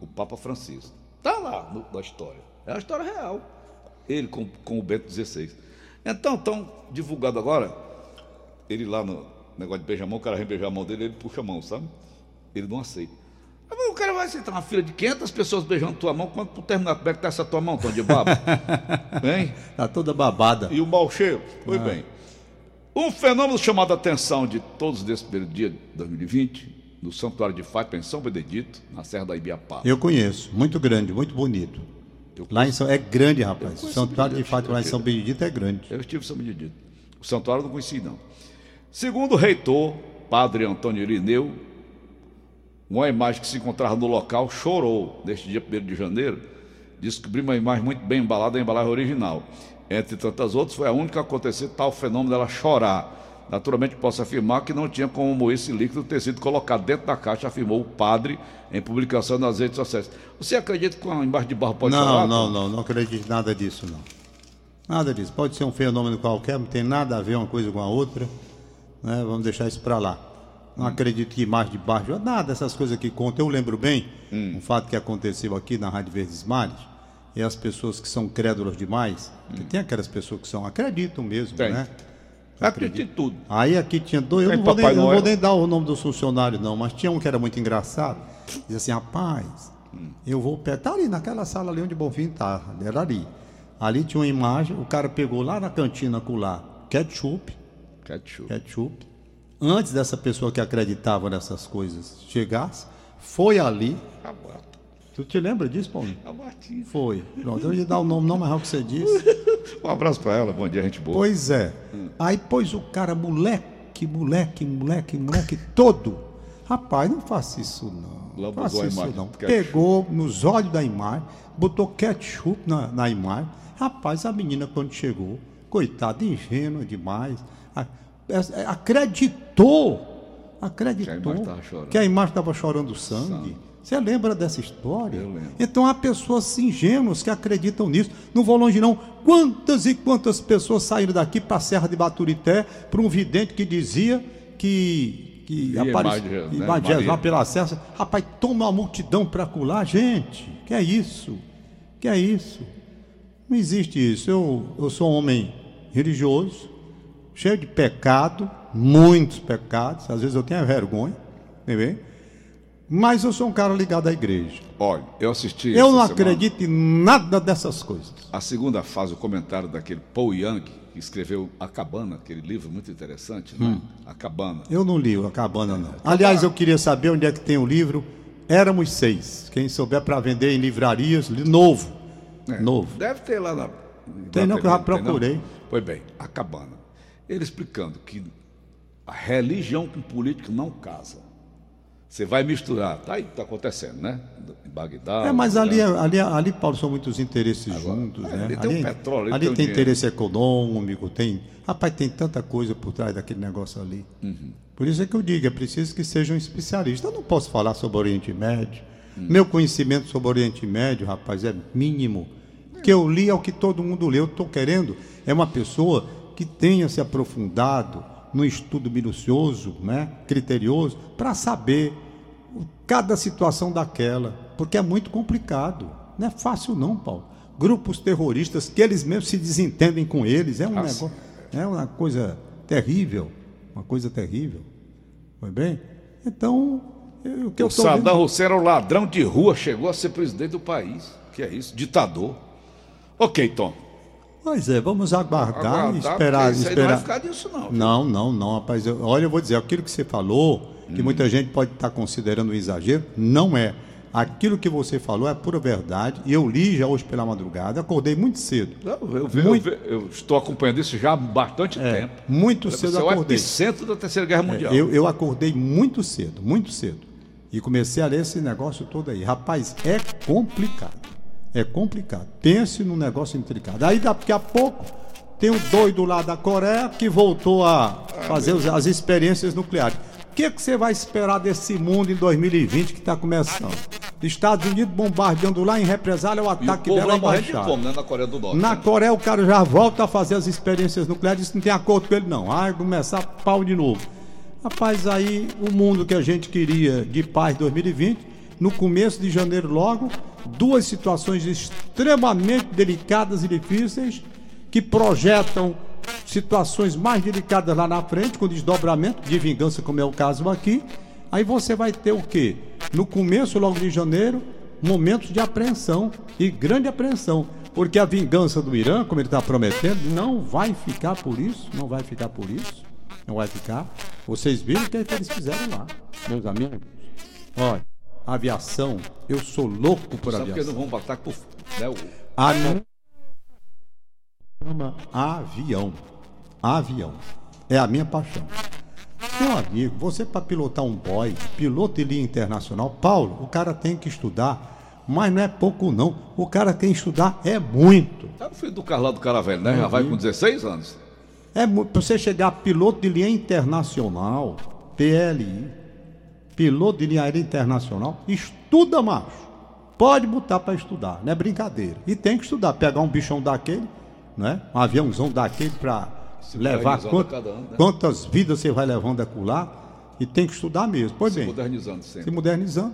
[0.00, 0.90] O Papa Francisco.
[1.18, 2.47] Está lá no- na história.
[2.68, 3.40] É a história real.
[4.06, 5.50] Ele com, com o Bento XVI.
[6.04, 7.74] Então, estão divulgado agora,
[8.68, 9.26] ele lá no
[9.56, 11.88] negócio de beijamão, o cara vem beijar a mão dele, ele puxa a mão, sabe?
[12.54, 13.12] Ele não aceita.
[13.70, 16.94] O cara vai aceitar uma fila de 500 pessoas beijando tua mão, quando tu terminar,
[16.96, 18.32] como é que tá essa tua mão, Tom de baba?
[19.24, 19.52] Hein?
[19.74, 20.68] Tá toda babada.
[20.70, 21.40] E o mau cheiro?
[21.64, 22.04] Foi bem.
[22.94, 27.62] Um fenômeno chamado a atenção de todos nesse primeiro dia de 2020, no Santuário de
[27.62, 29.82] Fátima, em São Benedito, na Serra da Ibiapaba.
[29.84, 30.50] Eu conheço.
[30.52, 31.97] Muito grande, muito bonito.
[32.50, 32.88] Lá em São...
[32.88, 33.80] É grande, rapaz.
[33.80, 35.80] conheço Santuário de Fátima lá em São Benedito é grande.
[35.90, 36.72] Eu estive em São Benedito.
[37.20, 38.18] O santuário eu não conheci, não.
[38.92, 39.94] Segundo o reitor,
[40.30, 41.52] padre Antônio Irineu,
[42.88, 46.40] uma imagem que se encontrava no local chorou neste dia 1 de janeiro.
[47.00, 49.42] Descobri uma imagem muito bem embalada, a embalagem original.
[49.90, 53.27] Entre tantas outras, foi a única a acontecer tal fenômeno dela chorar.
[53.50, 57.48] Naturalmente, posso afirmar que não tinha como esse líquido ter sido colocado dentro da caixa,
[57.48, 58.38] afirmou o padre
[58.70, 60.10] em publicação nas redes sociais.
[60.38, 62.26] Você acredita que uma imagem de barro pode não, chorar?
[62.26, 64.00] não, não, não acredito em nada disso, não.
[64.88, 65.32] Nada disso.
[65.32, 68.26] Pode ser um fenômeno qualquer, não tem nada a ver uma coisa com a outra.
[69.02, 69.22] né?
[69.24, 70.18] Vamos deixar isso para lá.
[70.76, 73.44] Não acredito que imagem de baixo, nada dessas coisas que contam.
[73.46, 76.76] Eu lembro bem um fato que aconteceu aqui na Rádio Verdes Mares.
[77.34, 81.56] E as pessoas que são crédulas demais, que tem aquelas pessoas que são, acreditam mesmo,
[81.56, 81.72] Tem.
[81.72, 81.86] né?
[82.60, 83.36] Acredito em tudo.
[83.48, 85.86] Aí aqui tinha dois, eu não, vou nem, eu não vou nem dar o nome
[85.86, 88.18] dos funcionários, não, mas tinha um que era muito engraçado.
[88.66, 89.72] Dizia assim, rapaz,
[90.26, 90.78] eu vou pegar.
[90.78, 92.62] Tá ali naquela sala ali onde o Bonfim tá.
[92.84, 93.26] Era ali.
[93.78, 97.56] Ali tinha uma imagem, o cara pegou lá na cantina com lá ketchup,
[98.04, 98.48] Ketchup.
[98.48, 99.06] ketchup.
[99.60, 102.86] Antes dessa pessoa que acreditava nessas coisas chegasse,
[103.18, 103.96] foi ali.
[105.18, 106.16] Tu te lembra disso, Paulinho?
[106.24, 106.84] A Martinha.
[106.84, 107.24] Foi.
[107.42, 109.24] Pronto, eu ia dar o nome não, mas é o que você disse.
[109.82, 111.16] Um abraço pra ela, bom dia, gente boa.
[111.18, 111.72] Pois é.
[112.18, 116.18] Aí pôs o cara, moleque, moleque, moleque, moleque todo.
[116.64, 118.42] Rapaz, não faça isso não.
[118.42, 119.26] Lambuzou Faça isso imagem não.
[119.26, 121.22] Pegou nos olhos da imagem,
[121.56, 123.48] botou ketchup na, na imagem.
[123.76, 127.38] Rapaz, a menina quando chegou, coitada, ingênua demais,
[127.76, 127.84] a-
[128.28, 131.88] é- é- acreditou, acreditou Que a imagem tava chorando.
[131.88, 133.56] que a imagem estava chorando sangue.
[133.88, 135.16] Você lembra dessa história?
[135.16, 135.52] Eu lembro.
[135.58, 138.10] Então há pessoas ingênuas que acreditam nisso.
[138.34, 138.94] Não vou longe não.
[139.24, 143.64] Quantas e quantas pessoas saíram daqui para a Serra de Baturité para um vidente que
[143.64, 144.22] dizia
[144.58, 147.06] que, que imagem, né, Maria.
[147.06, 147.82] lá pela Serra.
[147.96, 150.46] Rapaz, toma uma multidão para colar, gente.
[150.66, 151.38] Que é isso?
[151.98, 152.60] Que é isso?
[153.48, 154.30] Não existe isso.
[154.30, 155.54] Eu, eu sou um homem
[155.94, 156.68] religioso,
[157.34, 160.10] cheio de pecado, muitos pecados.
[160.10, 161.16] Às vezes eu tenho vergonha,
[161.62, 162.06] entendeu?
[162.88, 164.62] Mas eu sou um cara ligado à igreja.
[164.78, 165.70] Olha, eu assisti.
[165.70, 168.14] Eu não semana acredito em nada dessas coisas.
[168.32, 172.90] A segunda fase, o comentário daquele Paul Young, que escreveu A Cabana, aquele livro muito
[172.90, 173.66] interessante, né?
[173.66, 173.80] Hum.
[174.06, 174.62] A Cabana.
[174.70, 175.94] Eu não li a cabana, não.
[176.04, 178.02] Aliás, eu queria saber onde é que tem o livro
[178.48, 179.50] Éramos Seis.
[179.52, 181.92] Quem souber para vender em livrarias, li- novo.
[182.48, 182.96] É, Novo.
[182.96, 183.68] Deve ter lá na.
[184.32, 185.38] Tem não, que eu já procurei.
[185.68, 186.78] Pois bem, a cabana.
[187.28, 188.22] Ele explicando que
[189.06, 191.27] a religião com político não casa.
[192.08, 194.18] Você vai misturar, tá aí, tá acontecendo, né?
[194.64, 195.26] Em Bagdá.
[195.26, 195.84] É, mas ali, né?
[195.98, 198.44] ali, ali, Paulo, são muitos interesses juntos, é, né?
[198.44, 201.42] ali tem ali o petróleo, ali tem tem interesse econômico, tem.
[201.66, 204.06] Rapaz, tem tanta coisa por trás daquele negócio ali.
[204.22, 204.52] Uhum.
[204.74, 207.10] Por isso é que eu digo, é preciso que sejam especialistas.
[207.10, 208.82] Eu não posso falar sobre o Oriente Médio.
[209.18, 209.26] Hum.
[209.28, 212.26] Meu conhecimento sobre o Oriente Médio, rapaz, é mínimo.
[212.74, 214.18] O que eu li é o que todo mundo lê.
[214.18, 220.96] Eu estou querendo é uma pessoa que tenha se aprofundado no estudo minucioso, né, criterioso,
[221.16, 221.92] para saber
[222.86, 225.90] cada situação daquela, porque é muito complicado.
[226.18, 227.24] Não é fácil não, Paulo.
[227.58, 231.10] Grupos terroristas que eles mesmos se desentendem com eles, é um Ah, negócio,
[231.52, 233.30] é uma coisa terrível,
[233.74, 234.60] uma coisa terrível.
[235.40, 235.80] Foi bem?
[236.24, 236.80] Então,
[237.24, 239.92] eu- o que eu O estou Saddam Hussein era o ladrão de rua, chegou a
[239.92, 241.12] ser presidente do país.
[241.32, 241.74] Que é isso?
[241.76, 242.34] Ditador.
[243.18, 243.72] Ok, Tom.
[244.48, 245.58] Pois é, vamos aguardar,
[245.88, 246.82] Aguardar, e esperar, isso aí esperar.
[246.82, 247.60] não vai ficar nisso, não.
[247.68, 247.72] viu?
[247.72, 248.86] Não, não, não, rapaz.
[248.86, 252.50] Eu- olha, eu vou dizer, aquilo que você falou, que muita gente pode estar considerando
[252.50, 253.74] um exagero, não é.
[254.10, 256.22] Aquilo que você falou é pura verdade.
[256.24, 258.74] E eu li já hoje pela madrugada, acordei muito cedo.
[258.82, 262.14] Não, eu, vi- Muito- eu vi- eu estou acompanhando isso já há bastante É, tempo.
[262.26, 263.36] muito cedo é o acordei.
[263.36, 264.72] epicentro da Terceira Guerra Mundial.
[264.74, 267.00] Eu, eu acordei muito cedo, muito cedo.
[267.52, 269.22] E comecei a ler esse negócio todo aí.
[269.22, 271.07] Rapaz, é complicado.
[271.60, 272.26] É complicado.
[272.40, 273.84] Pense num negócio intricado.
[273.84, 274.84] Aí daqui a pouco
[275.40, 279.96] tem um doido lá da Coreia que voltou a fazer os- as experiências nucleares.
[280.30, 283.74] O que, que você vai esperar desse mundo em 2020 que está começando?
[284.22, 287.52] Estados Unidos bombardeando lá em represália o E o ataque povo dela lá morrendo de
[287.52, 287.92] fome, né?
[287.94, 288.56] Na Coreia do Norte.
[288.56, 288.80] Na né?
[288.82, 292.14] Coreia o cara já volta a fazer as experiências nucleares, isso não tem acordo com
[292.14, 292.46] ele não.
[292.46, 294.00] Vai começar pau de novo.
[294.62, 298.18] Rapaz, aí o mundo que a gente queria de paz 2020,
[298.60, 300.08] no começo de janeiro logo,
[300.56, 304.22] duas situações extremamente delicadas e difíceis
[304.70, 305.76] que projetam
[306.26, 310.82] situações mais delicadas lá na frente, com desdobramento de vingança, como é o caso aqui.
[311.30, 312.56] Aí você vai ter o quê?
[312.92, 314.42] No começo logo de janeiro,
[314.82, 320.00] momentos de apreensão e grande apreensão, porque a vingança do Irã, como ele está prometendo,
[320.14, 322.82] não vai ficar por isso, não vai ficar por isso,
[323.26, 323.86] não vai ficar.
[324.26, 325.86] Vocês viram o que, é eles fizeram lá,
[326.28, 326.80] meus amigos?
[327.56, 327.84] Olha,
[328.32, 330.74] aviação, eu sou louco por Sabe aviação.
[330.74, 331.34] não vão bater por.
[331.80, 331.94] Né, o-
[332.36, 332.82] A minha
[334.62, 335.92] chama avião.
[336.62, 337.14] Avião.
[337.70, 338.42] É a minha paixão.
[339.40, 343.96] Meu amigo, você para pilotar um boy, piloto de linha internacional, Paulo, o cara tem
[343.96, 346.14] que estudar, mas não é pouco não.
[346.36, 348.28] O cara tem que estudar é muito.
[348.38, 349.76] É o filho do Carlão do Caravelho, né?
[349.76, 350.96] Já vai com 16 anos.
[351.54, 354.56] É para você chegar piloto de linha internacional,
[354.96, 355.70] PLI,
[356.58, 359.46] piloto de linha aérea internacional, estuda, macho.
[359.96, 361.94] Pode botar para estudar, não é brincadeira.
[362.04, 363.88] E tem que estudar, pegar um bichão daquele,
[364.36, 364.60] né?
[364.74, 366.08] Um aviãozão daquele para
[366.56, 367.76] levar modernizando quant- ano, né?
[367.76, 369.68] quantas vidas você vai levando acolá.
[370.18, 371.16] E tem que estudar mesmo.
[371.16, 372.30] Pois Se bem, modernizando se sempre.
[372.32, 372.92] modernizando.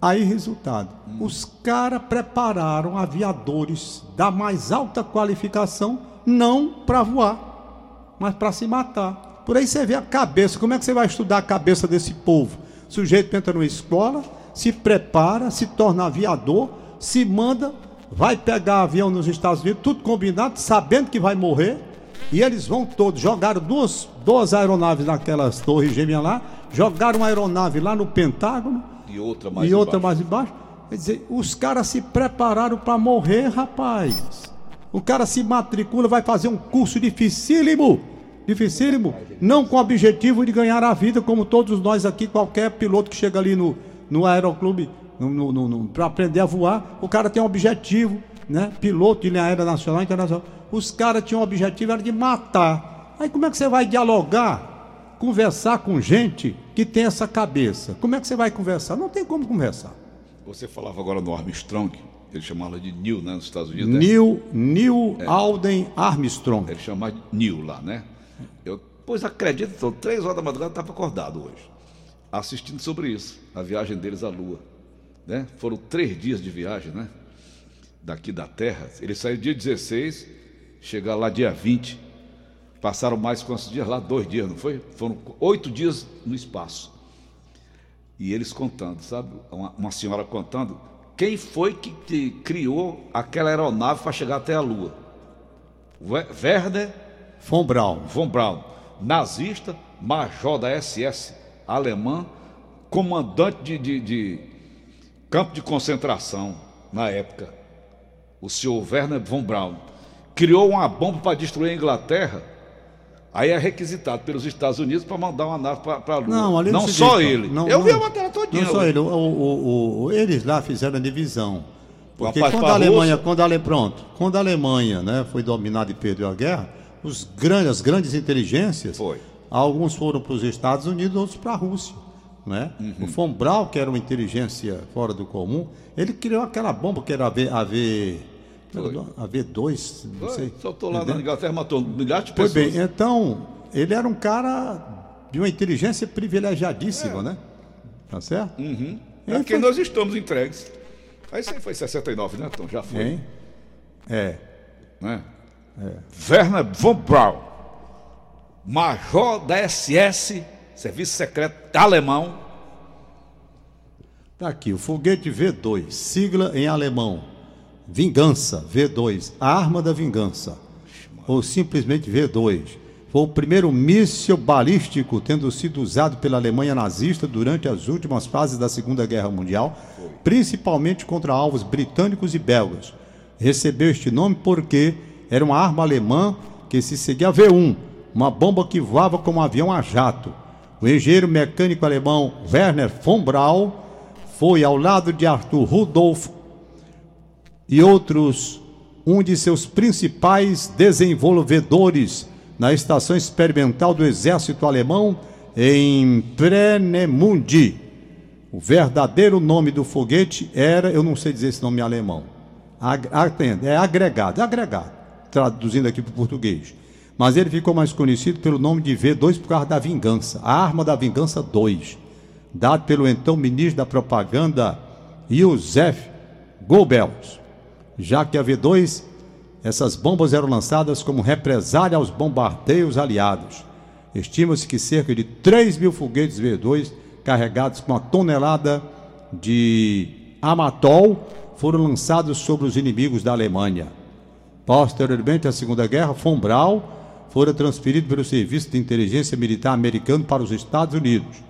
[0.00, 0.88] Aí, resultado:
[1.20, 9.42] os caras prepararam aviadores da mais alta qualificação, não para voar, mas para se matar.
[9.44, 10.58] Por aí você vê a cabeça.
[10.58, 12.56] Como é que você vai estudar a cabeça desse povo?
[12.92, 17.72] O sujeito entra numa escola, se prepara, se torna aviador, se manda,
[18.10, 21.78] vai pegar avião nos Estados Unidos, tudo combinado, sabendo que vai morrer.
[22.30, 27.80] E eles vão todos, jogaram duas, duas aeronaves naquelas torres gêmeas lá, jogaram uma aeronave
[27.80, 30.18] lá no Pentágono E outra mais e outra embaixo.
[30.18, 30.52] mais embaixo.
[30.90, 34.52] Quer dizer, os caras se prepararam para morrer, rapaz.
[34.92, 38.02] O cara se matricula, vai fazer um curso dificílimo,
[38.46, 43.10] dificílimo, não com o objetivo de ganhar a vida, como todos nós aqui, qualquer piloto
[43.10, 43.76] que chega ali no,
[44.10, 48.72] no aeroclube no, no, no, para aprender a voar, o cara tem um objetivo, né?
[48.80, 50.44] Piloto de linha aérea nacional internacional.
[50.70, 53.16] Os caras tinham um objetivo, era de matar.
[53.18, 57.96] Aí como é que você vai dialogar, conversar com gente que tem essa cabeça?
[58.00, 58.96] Como é que você vai conversar?
[58.96, 59.94] Não tem como conversar.
[60.46, 61.96] Você falava agora no Armstrong,
[62.32, 63.34] ele chamava de Neil, né?
[63.34, 63.90] Nos Estados Unidos.
[63.90, 63.98] né?
[63.98, 66.70] Neil, Neil Alden Armstrong.
[66.70, 68.02] Ele chama de Neil lá, né?
[68.64, 71.70] Eu, pois acredito, então, três horas da madrugada estava acordado hoje,
[72.30, 74.60] assistindo sobre isso, a viagem deles à Lua.
[75.26, 75.46] Né?
[75.58, 77.08] Foram três dias de viagem, né?
[78.02, 78.90] Daqui da Terra.
[79.00, 80.26] Eles saíram dia 16,
[80.80, 81.98] chegaram lá dia 20.
[82.80, 84.00] Passaram mais quantos dias lá?
[84.00, 84.80] Dois dias, não foi?
[84.96, 86.92] Foram oito dias no espaço.
[88.18, 89.30] E eles contando, sabe?
[89.52, 90.80] Uma, uma senhora contando
[91.16, 94.92] quem foi que, que criou aquela aeronave para chegar até a Lua.
[96.00, 96.92] Werner
[97.46, 98.00] von Braun.
[98.06, 98.62] Von Braun,
[99.00, 101.34] nazista, major da SS
[101.66, 102.26] alemã,
[102.90, 104.40] comandante de, de, de
[105.30, 106.54] campo de concentração
[106.92, 107.52] na época.
[108.40, 109.76] O senhor Werner von Braun
[110.34, 112.52] criou uma bomba para destruir a Inglaterra
[113.34, 116.28] Aí é requisitado pelos Estados Unidos para mandar uma nave para a Lua.
[116.28, 117.48] Não, ali não só ele.
[117.48, 118.64] Não, Eu não, vi a matéria todinha.
[118.64, 118.98] Não só ele.
[118.98, 121.64] O, o, o, eles lá fizeram a divisão.
[122.18, 126.28] Porque quando a Alemanha, quando a, pronto, quando a Alemanha né, foi dominada e perdeu
[126.28, 126.68] a guerra,
[127.02, 129.20] os grandes, as grandes inteligências, foi.
[129.50, 131.94] alguns foram para os Estados Unidos, outros para a Rússia.
[132.46, 132.72] Né?
[132.80, 132.94] Uhum.
[133.02, 137.12] O von Braun, que era uma inteligência fora do comum, ele criou aquela bomba que
[137.12, 138.18] era a, v, a, v,
[139.16, 140.36] a V2, não Foi.
[140.36, 140.52] sei.
[140.60, 142.52] Soltou lá na Inglaterra, matou milhares de pessoas.
[142.52, 147.22] Foi bem, então, ele era um cara de uma inteligência privilegiadíssima, é.
[147.22, 147.38] né?
[148.10, 148.60] Tá certo?
[148.60, 148.98] Uhum.
[149.26, 149.58] É que foi...
[149.58, 150.70] nós estamos entregues.
[151.30, 153.02] Aí isso aí foi 69, né, Então Já foi.
[153.02, 153.24] Hein?
[154.10, 154.36] É.
[155.00, 155.22] Né?
[155.80, 155.96] É.
[156.30, 157.38] Werner von Braun,
[158.64, 160.42] major da SS,
[160.74, 162.38] Serviço Secreto Alemão.
[164.38, 167.32] Tá aqui, o foguete V2, sigla em alemão
[167.86, 170.56] Vingança, V2, a arma da vingança,
[171.26, 172.78] ou simplesmente V2.
[173.10, 178.56] Foi o primeiro míssil balístico tendo sido usado pela Alemanha nazista durante as últimas fases
[178.56, 179.78] da Segunda Guerra Mundial,
[180.24, 182.94] principalmente contra alvos britânicos e belgas.
[183.38, 184.94] Recebeu este nome porque
[185.32, 186.36] era uma arma alemã
[186.68, 187.74] que se seguia a V1,
[188.14, 190.30] uma bomba que voava como um avião a jato.
[190.78, 193.70] O engenheiro mecânico alemão Werner von Braun
[194.38, 196.28] foi ao lado de Arthur Rudolf
[197.66, 198.60] e outros,
[199.06, 205.16] um de seus principais desenvolvedores na estação experimental do exército alemão
[205.56, 207.76] em Prenemundi.
[208.52, 212.24] O verdadeiro nome do foguete era, eu não sei dizer esse nome em alemão,
[213.62, 215.01] é agregado, é agregado,
[215.32, 216.72] traduzindo aqui para o português.
[217.18, 220.84] Mas ele ficou mais conhecido pelo nome de V2 por causa da vingança, a arma
[220.84, 221.98] da vingança 2,
[222.54, 224.78] dado pelo então ministro da propaganda
[225.28, 226.08] Josef
[226.64, 227.42] Goebbels
[227.98, 229.02] já que a V2,
[229.62, 233.64] essas bombas eram lançadas como represália aos bombardeios aliados.
[234.14, 236.92] Estima-se que cerca de 3 mil foguetes V2
[237.24, 238.82] carregados com uma tonelada
[239.32, 240.08] de
[240.40, 243.86] amatol foram lançados sobre os inimigos da Alemanha.
[244.64, 246.80] Posteriormente à Segunda Guerra, von Braun
[247.30, 251.42] fora transferido pelo Serviço de Inteligência Militar americano para os Estados Unidos.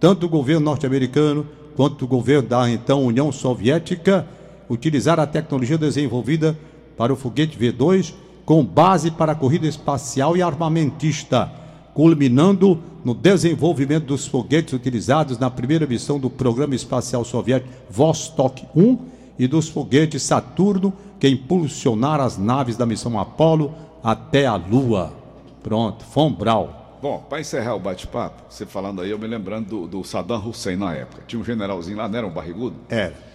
[0.00, 1.46] Tanto o governo norte-americano
[1.76, 4.26] quanto o governo da então União Soviética
[4.68, 6.58] utilizar a tecnologia desenvolvida
[6.96, 8.12] para o foguete V2
[8.44, 11.50] com base para a corrida espacial e armamentista,
[11.94, 18.98] culminando no desenvolvimento dos foguetes utilizados na primeira missão do programa espacial soviético Vostok 1
[19.40, 23.74] e dos foguetes Saturno que impulsionaram as naves da missão Apollo
[24.04, 25.14] até a Lua.
[25.62, 26.68] Pronto, Von Braun.
[27.00, 30.76] Bom, para encerrar o bate-papo, você falando aí, eu me lembrando do, do Saddam Hussein
[30.76, 31.22] na época.
[31.26, 32.76] Tinha um generalzinho lá, não era um barrigudo?
[32.90, 33.30] Era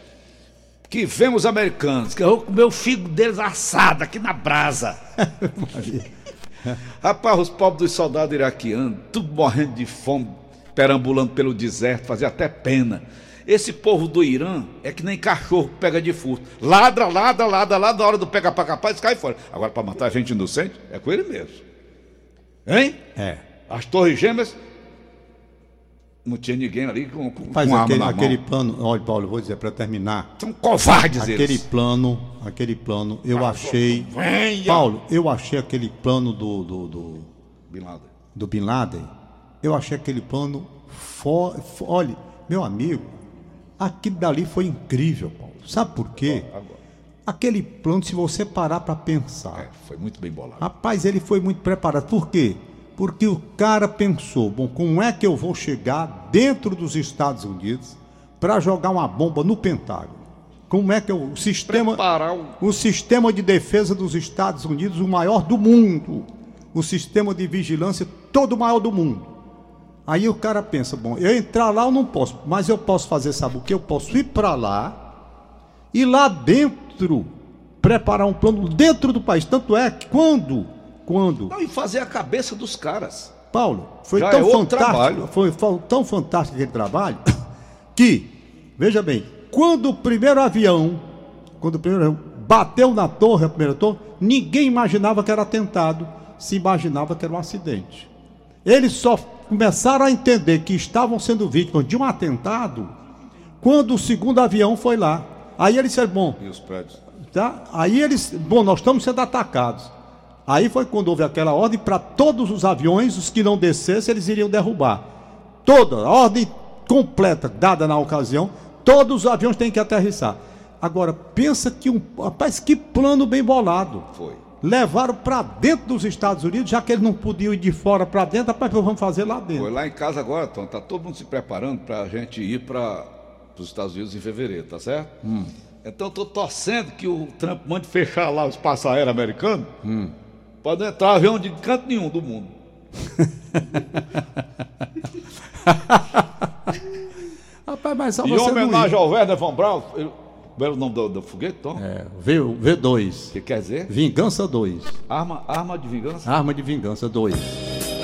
[0.89, 4.97] que vemos americanos, que eu vou comer o figo deles assado aqui na brasa.
[7.01, 10.27] Rapaz, os pobres dos soldados iraquianos, tudo morrendo de fome,
[10.73, 13.03] perambulando pelo deserto, fazia até pena.
[13.47, 16.43] Esse povo do Irã é que nem cachorro que pega de furto.
[16.59, 19.37] Ladra, ladra, ladra, ladra, na hora do pega para capaz, cai fora.
[19.53, 21.63] Agora, para matar gente inocente, é com ele mesmo.
[22.65, 22.95] Hein?
[23.15, 23.37] É.
[23.69, 24.55] As torres gêmeas
[26.25, 29.57] não tinha ninguém ali com, com, Faz com aquele, aquele plano, olha, Paulo, vou dizer
[29.57, 30.35] para terminar.
[30.39, 31.61] São covardes Aquele eles.
[31.61, 34.07] plano, aquele plano, eu achei.
[34.09, 34.65] Venha.
[34.65, 36.63] Paulo, eu achei aquele plano do.
[36.63, 37.25] Do, do,
[37.69, 38.09] Bin Laden.
[38.35, 39.07] do Bin Laden.
[39.61, 40.67] Eu achei aquele plano.
[40.87, 42.15] For, for, olha,
[42.49, 43.03] meu amigo,
[43.79, 45.53] aquilo dali foi incrível, Paulo.
[45.65, 46.43] Sabe por quê?
[46.49, 46.75] Agora.
[47.25, 49.59] Aquele plano, se você parar para pensar.
[49.59, 50.61] É, foi muito bem bolado.
[50.61, 52.07] Rapaz, ele foi muito preparado.
[52.07, 52.55] Por quê?
[52.95, 57.97] Porque o cara pensou: bom, como é que eu vou chegar dentro dos Estados Unidos
[58.39, 60.25] para jogar uma bomba no Pentágono?
[60.69, 61.95] Como é que eu, o sistema
[62.61, 66.25] o sistema de defesa dos Estados Unidos, o maior do mundo,
[66.73, 69.34] o sistema de vigilância todo o maior do mundo.
[70.07, 73.33] Aí o cara pensa, bom, eu entrar lá eu não posso, mas eu posso fazer,
[73.33, 73.73] sabe o que?
[73.73, 75.01] Eu posso ir para lá
[75.93, 77.25] e lá dentro
[77.81, 79.45] preparar um plano dentro do país.
[79.45, 81.49] Tanto é que quando quando?
[81.49, 83.33] Não, e fazer a cabeça dos caras.
[83.51, 87.17] Paulo, foi Já tão é fantástico, foi, foi tão fantástico aquele trabalho
[87.95, 88.29] que,
[88.77, 90.99] veja bem, quando o primeiro avião,
[91.61, 96.05] quando o primeiro avião bateu na torre, a primeira torre, ninguém imaginava que era atentado,
[96.37, 98.09] se imaginava que era um acidente.
[98.65, 102.87] Eles só começaram a entender que estavam sendo vítimas de um atentado
[103.61, 105.23] quando o segundo avião foi lá.
[105.57, 106.99] Aí eles disseram, bom, E os prédios?
[107.31, 107.63] tá?
[107.73, 109.89] Aí eles, bom, nós estamos sendo atacados.
[110.47, 114.27] Aí foi quando houve aquela ordem para todos os aviões, os que não descessem, eles
[114.27, 115.03] iriam derrubar.
[115.63, 116.47] Toda, a ordem
[116.87, 118.51] completa dada na ocasião,
[118.83, 120.35] todos os aviões têm que aterrissar.
[120.79, 121.99] Agora, pensa que um.
[122.21, 124.03] Rapaz, que plano bem bolado.
[124.13, 124.33] Foi.
[124.65, 128.25] Levaram para dentro dos Estados Unidos, já que eles não podiam ir de fora para
[128.25, 129.69] dentro, rapaz, vamos fazer lá Foi dentro.
[129.69, 133.05] lá em casa agora, Tom, tá todo mundo se preparando para a gente ir para
[133.59, 135.07] os Estados Unidos em fevereiro, tá certo?
[135.85, 139.67] Então eu tô torcendo que o Trump mande fechar lá o espaço aéreo americano.
[140.63, 142.47] Pode não entrar avião de canto nenhum do mundo.
[147.67, 149.83] Rapaz, mas só E em você não homenagem ao Werner von Braun,
[150.55, 151.77] como era o nome do, do foguete, Tom?
[151.79, 153.29] É, v, V2.
[153.29, 153.87] O que quer dizer?
[153.87, 154.83] Vingança 2.
[155.09, 156.31] Arma, arma de vingança?
[156.31, 157.94] Arma de Vingança 2.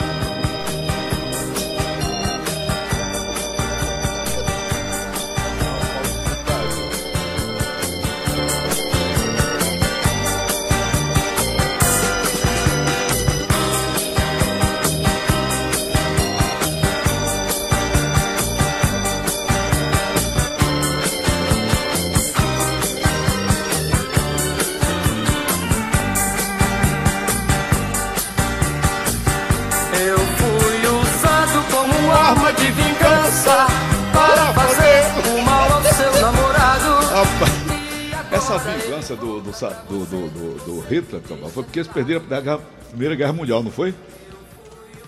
[40.30, 43.94] Do, do, Hitler foi porque eles perderam a Guerra- Primeira Guerra Mundial, não foi?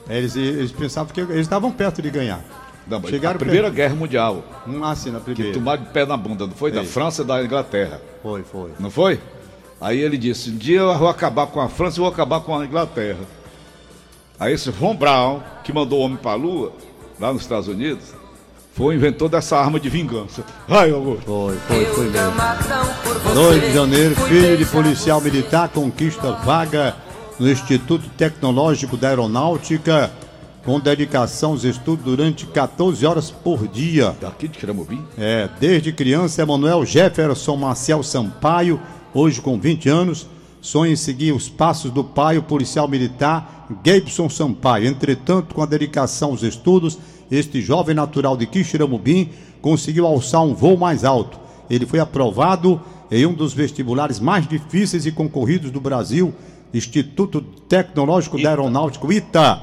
[0.09, 2.43] Eles, eles pensavam que eles estavam perto de ganhar.
[2.87, 4.43] Não, mas Chegaram a Primeira Guerra Mundial.
[4.43, 4.69] perto.
[4.77, 5.53] Um assim na primeira.
[5.53, 6.71] Tomar de pé na bunda, não foi?
[6.71, 6.87] Da Ei.
[6.87, 8.01] França e da Inglaterra.
[8.21, 8.71] Foi, foi.
[8.79, 9.19] Não foi?
[9.79, 12.57] Aí ele disse: um dia eu vou acabar com a França e vou acabar com
[12.57, 13.19] a Inglaterra.
[14.39, 16.73] Aí esse Von Braun, que mandou o homem para a Lua,
[17.19, 18.13] lá nos Estados Unidos,
[18.73, 20.43] foi o inventor dessa arma de vingança.
[20.67, 21.25] Ai, Augusto.
[21.25, 22.17] Foi, foi, foi mesmo.
[22.17, 23.35] gamadão por você.
[23.35, 26.95] 2 de janeiro, filho de policial militar conquista vaga
[27.39, 30.11] no Instituto Tecnológico da Aeronáutica
[30.63, 34.15] com dedicação aos estudos durante 14 horas por dia.
[34.19, 35.03] Daqui de Quiramobim?
[35.17, 38.79] É, desde criança, Emanuel Jefferson Marcial Sampaio,
[39.13, 40.25] hoje com 20 anos,
[40.61, 44.87] sonha em seguir os passos do pai, o policial militar Gabson Sampaio.
[44.87, 46.97] Entretanto, com a dedicação aos estudos,
[47.31, 49.29] este jovem natural de Quixeramobim
[49.61, 51.39] conseguiu alçar um voo mais alto.
[51.69, 56.33] Ele foi aprovado em um dos vestibulares mais difíceis e concorridos do Brasil,
[56.73, 59.61] Instituto Tecnológico da Aeronáutica, ITA.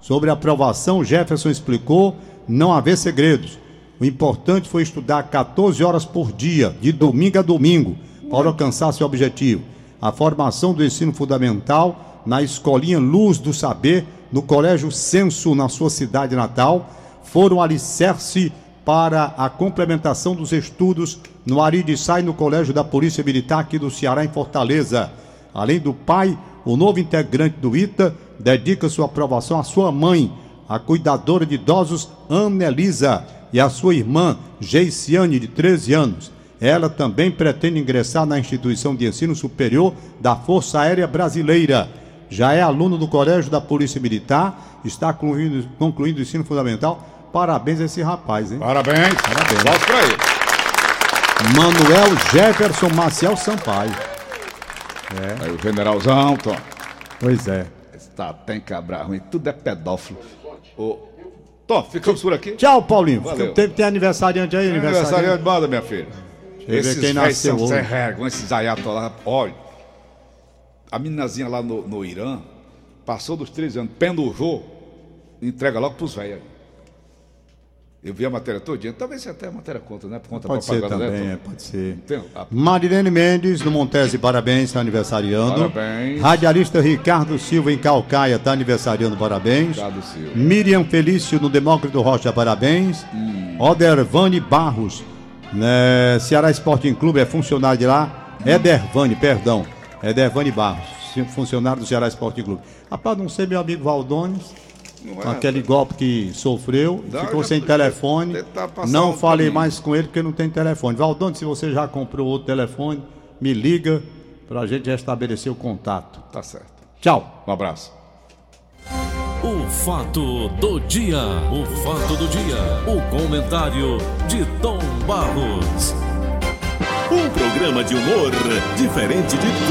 [0.00, 2.16] Sobre a aprovação, Jefferson explicou
[2.48, 3.58] não haver segredos.
[4.00, 7.96] O importante foi estudar 14 horas por dia, de domingo a domingo,
[8.30, 9.62] para alcançar seu objetivo.
[10.00, 15.90] A formação do ensino fundamental na Escolinha Luz do Saber, no Colégio Censo, na sua
[15.90, 16.90] cidade natal,
[17.22, 18.52] foram alicerce
[18.84, 23.90] para a complementação dos estudos no Ari Sai no Colégio da Polícia Militar aqui do
[23.90, 25.10] Ceará, em Fortaleza.
[25.52, 30.32] Além do pai, o novo integrante do ITA dedica sua aprovação à sua mãe,
[30.68, 36.30] a cuidadora de idosos Ana Elisa, e à sua irmã Geiciane, de 13 anos.
[36.60, 41.88] Ela também pretende ingressar na instituição de ensino superior da Força Aérea Brasileira.
[42.30, 47.06] Já é aluno do Colégio da Polícia Militar, está concluindo, concluindo o ensino fundamental.
[47.32, 48.58] Parabéns a esse rapaz, hein?
[48.58, 49.14] Parabéns.
[49.14, 49.62] Parabéns.
[49.62, 50.16] Volta pra ele.
[51.56, 53.94] Manuel Jefferson Maciel Sampaio.
[55.42, 56.56] Aí o generalzão, Tom.
[57.20, 57.66] Pois é.
[58.14, 60.18] Tá, tem cabra ruim, tudo é pedófilo.
[60.76, 60.98] Ô,
[61.68, 62.52] Tom, ficamos por aqui.
[62.52, 63.20] Tchau, Paulinho.
[63.20, 63.54] Valeu.
[63.54, 64.70] Tem, tem aniversariante aí?
[64.70, 65.44] Aniversário Aniversariante.
[65.44, 66.08] manda, minha filha.
[66.66, 69.12] ver quem nasceu são sem vergonha, esses ayatollah.
[69.24, 69.54] Olha,
[70.90, 72.40] a meninazinha lá no, no Irã
[73.04, 76.40] passou dos 13 anos, pendurou, entrega logo pros velhos.
[78.02, 78.92] Eu vi a matéria todinha.
[78.92, 80.20] Talvez até a matéria conta, né?
[80.20, 81.96] Por conta Pode ser propaganda, também, né, é, pode ser.
[82.06, 85.68] Tem- a- Marilene Mendes, no Montese, parabéns, está aniversariando.
[85.68, 86.20] Parabéns.
[86.22, 89.74] Radialista Ricardo Silva, em Calcaia, está aniversariando, parabéns.
[89.76, 90.30] Ricardo Silva.
[90.36, 93.04] Miriam Felício, no Demócrito Rocha, parabéns.
[93.12, 93.56] Hum.
[93.58, 95.02] Odervane Barros,
[95.52, 98.36] né, Ceará Sporting Clube, é funcionário de lá.
[98.46, 99.66] Edervane, perdão.
[100.02, 100.86] Edervane Barros,
[101.34, 102.62] funcionário do Ceará Sporting Clube.
[102.90, 104.54] Rapaz, não sei meu amigo Valdones,
[105.24, 105.28] é?
[105.28, 108.42] aquele golpe que sofreu, Não, ficou sem telefone.
[108.42, 109.54] passar Não um falei caminho.
[109.54, 110.96] mais com ele porque não tem telefone.
[110.96, 113.02] Valdones, se você já comprou outro telefone,
[113.40, 114.02] me liga
[114.48, 116.20] para a gente restabelecer o contato.
[116.32, 116.66] Tá certo.
[117.00, 117.44] Tchau.
[117.46, 117.92] Um abraço.
[119.42, 121.18] O fato do dia.
[121.52, 122.56] O fato do dia.
[122.86, 125.94] O comentário de Tom Barros.
[127.10, 128.30] Um programa de humor
[128.76, 129.68] diferente de tudo.